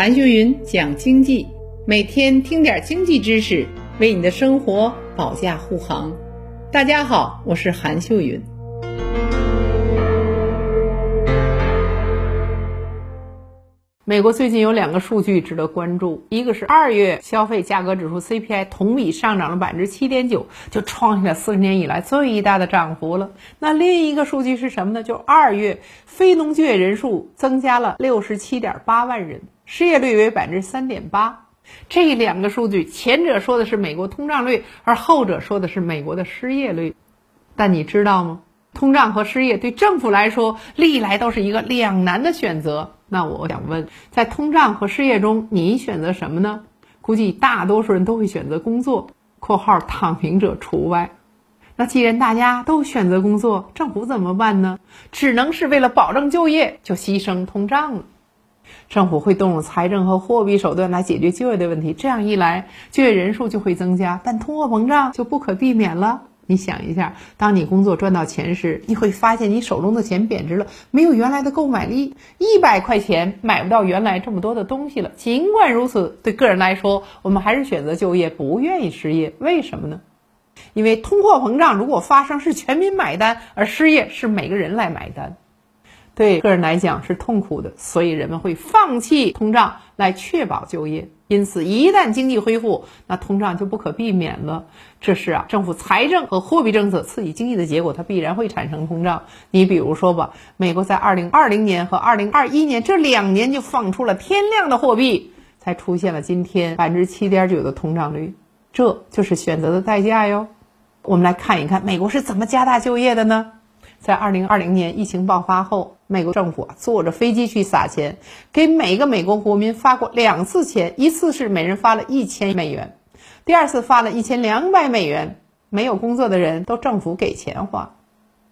[0.00, 1.46] 韩秀云讲经济，
[1.86, 3.66] 每天听点经济知识，
[3.98, 6.16] 为你的生活保驾护航。
[6.72, 8.42] 大家好，我是韩秀云。
[14.10, 23.30] 美国最近有两个数据值得关注，一个是二月消费价格指数 CPI 同比上涨了百分之七点九，就创下了四十年以来最大的涨幅了。
[23.60, 25.04] 那另一个数据是什么呢？
[25.04, 31.46] 就二月非农就业人数增加了六十七点八万人，失业率为百分之三点八。
[31.88, 36.96] 这两个数据，前者说的是美国通胀率，而后者说的是美国的失业率。
[37.54, 38.40] 但你知道吗？
[38.74, 42.94] 通胀和失业对政府来说，历来都是一个两难的选择。
[43.12, 46.62] 那我想问，在通胀和失业中，你选择什么呢？
[47.00, 49.08] 估计大多数人都会选择工作
[49.40, 51.10] （括号躺平者除外）。
[51.74, 54.78] 那既然大家都选择工作，政府怎么办呢？
[55.10, 58.02] 只能是为了保证就业，就牺牲通胀了。
[58.88, 66.22] 政府会动用财政和货币手段来解决就业的问题，这样一来，就业人数就会增加，但通货膨胀就不可避免了。
[66.50, 75.12] 你想一下，当你工作赚到钱时，你会发现你手中的钱贬值了，没有原来的购买力，一百块钱买不到原来这么多的东西了。
[75.14, 79.32] 尽管如此，对个人来说，我们还是选择就业，不愿意失业。
[79.38, 80.00] 为什么呢？
[80.74, 85.36] 因为通货膨胀如果发生是全民买单，而失业是每个人来买单。
[86.14, 91.08] 对个人来讲是痛苦的，所以人们会放弃通胀来确保就业。
[91.28, 94.66] 因此，一旦经济恢复，那通胀就不可避免了。
[95.00, 99.22] 这是啊，政府财政和货币政策刺激经济的结果，它必然会产生通胀。
[99.52, 108.34] 你比如说吧，美国在二零二零年和二零二一年这两年就放出了天量的货币，才出现了今天百分之七点九的通胀率。
[108.72, 110.48] 这就是选择的代价哟。
[111.02, 113.52] 我们来看一看美国是怎么加大就业的呢？
[114.00, 118.16] 在二零二零年疫情爆发后，美国政府啊坐着飞机去撒钱，
[118.52, 122.96] 给每个美国国民发过两次钱，一次是每人发了一千美元，
[123.44, 125.36] 第二次发了一千两百美元。
[125.72, 127.94] 没有工作的人都政府给钱花，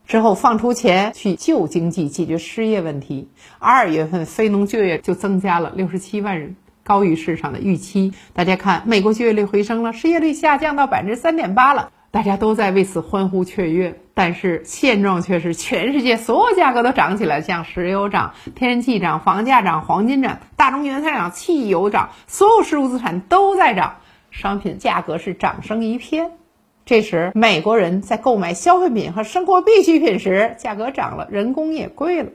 [0.07, 3.29] 之后放出钱去救经济，解决失业问题。
[3.59, 6.55] 二月份非农就业就增加了六十七万人，
[6.85, 8.13] 高于市场的预期。
[8.35, 11.91] 大家看，美国就业率回升了，失业率下降到百分之三点八了。
[12.11, 23.97] 大家都在为此欢呼雀跃，但是现状却是全世界所有价格都涨起来，像石油涨、天然气涨、房价涨、黄金涨、大宗原材料涨、汽油涨，所有实物资产都在涨，
[24.31, 26.31] 商品价格是涨声一片。
[26.87, 32.31] 这时，美国人在购买消费品和生活必需品时，价格涨了，人工也贵了。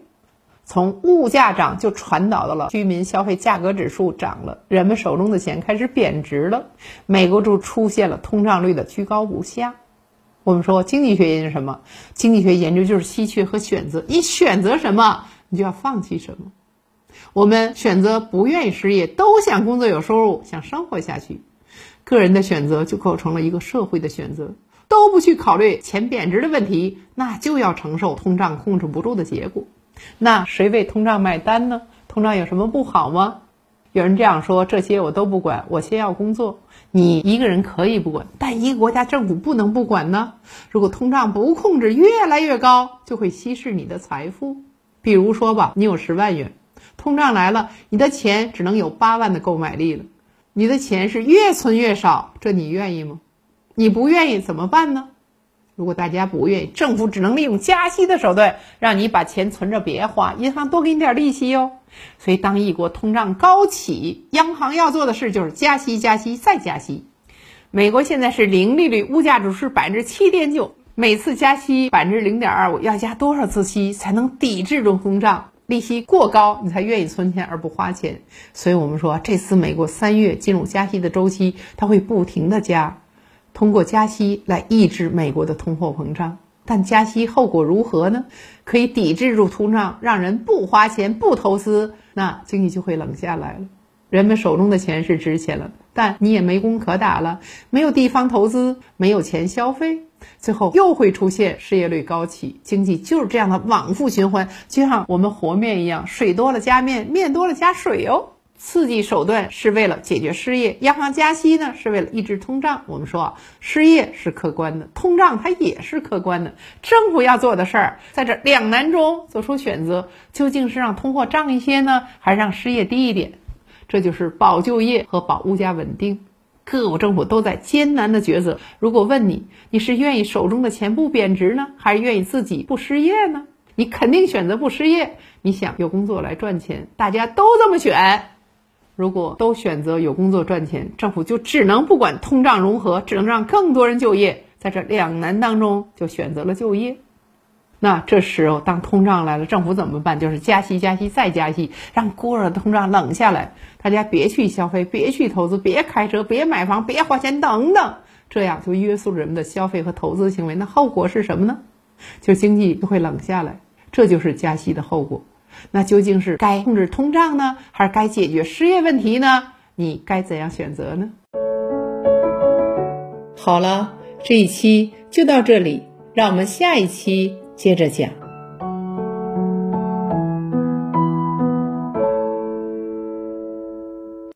[0.65, 6.67] 从物价涨就传导到了居民消费价格指数涨了，人们手中的钱开始贬值了，
[7.05, 9.75] 美国就出现了通胀率的居高不下。
[10.43, 11.81] 我们说经济学研究什么？
[12.13, 14.03] 经济学研究就是稀缺和选择。
[14.07, 16.51] 你选择什么，你就要放弃什么。
[17.33, 21.41] 我们选择不愿意失业，都想工作有收入，想生活下去。
[22.03, 24.53] 个人的选择就构成了一个社会的选择。
[24.89, 29.63] 都不去考虑钱贬值的问题，那就要承受通胀控制不住的结果。
[30.17, 31.81] 那谁为通胀买单呢？
[32.07, 33.41] 通胀有什么不好吗？
[33.91, 36.59] 有人这样说：这些我都不管，我先要工作。
[36.89, 40.33] 你一个人可以不管，但一个国家政府不能不管呢。
[40.71, 44.57] 如果通胀不控制，越来越高，就会稀释你的财富。
[45.01, 46.53] 比如说吧，你有十万元，
[46.97, 50.05] 通胀来了，你的钱只能有八万的购买力了。
[50.53, 53.19] 你的钱是越存越少，这你愿意吗？
[53.75, 55.09] 你不愿意怎么办呢？
[55.75, 61.71] 如果大家不愿意，政府只能利用加息的手段，让你把钱存着别花，银行多给你点利息哟。
[62.19, 67.05] 所以，当一国通胀高企，央行要做的事就是加息、加息再加息。
[67.71, 75.49] 美国现在是零利率，物价指数百分之七点九，每次加息百分之零点二五，要加多少次息才能抵制住通胀？
[75.65, 78.21] 利息过高，你才愿意存钱而不花钱。
[78.53, 82.99] 所以我们说，这次美国三月进入加息的周期，它会不停的加。
[83.53, 88.25] 通过加息来抑制美国的通货膨胀，但加息后果如何呢？
[88.63, 93.65] 可以抵制住通胀，让人不花钱、不投资，那经济就会冷下来了。
[94.09, 97.39] 人们手中的钱是值钱了，但你也没工可打了，
[97.69, 100.01] 没有地方投资，没有钱消费，
[100.37, 108.32] 最后又会出现失业率高企，经济就是这样的往复循环，就像我们和面一样，水多了加面，面多了加水哦。
[108.65, 112.83] 刺激手段是为了解决失业，央行加息呢是为了抑制通胀。
[112.85, 116.55] 我们说啊，失业是客观的，通胀它也是客观的。
[116.81, 123.33] 政府要做的事儿，在这两难中做出选择，究竟是让通货涨一些呢，还是让失业低一点？
[123.89, 126.21] 这就是保就业和保物价稳定。
[126.63, 128.61] 各国政府都在艰难的抉择。
[128.79, 133.43] 如果问你，你是愿意手中的钱不贬值呢，还是愿意自己不失业呢？
[133.75, 135.17] 你肯定选择不失业。
[135.41, 138.29] 你想有工作来赚钱，大家都这么选。
[138.95, 144.43] 如果都选择有工作赚钱，政府就只能不管通胀融合，只能让更多人就业。
[144.59, 146.97] 在这两难当中，就选择了就业。
[147.79, 150.19] 那这时候，当通胀来了，政府怎么办？
[150.19, 153.55] 就是加息、加息再加息，让孤儿的通胀冷下来。
[153.81, 157.95] 大家别去消费，别去投资，别开车，别买房，别花钱，等等。
[158.29, 160.55] 这样就约束人们的消费和投资行为。
[160.55, 161.59] 那后果是什么呢？
[162.21, 163.59] 就经济就会冷下来。
[163.91, 165.23] 这就是加息的后果。
[165.71, 169.53] 那究竟是该控制通胀呢，还是该解决失业问题呢？
[169.75, 171.09] 你该怎样选择呢？
[173.37, 175.83] 好了，这一期就到这里，
[176.13, 177.37] 让我们下一期。
[177.55, 178.22] 接着讲。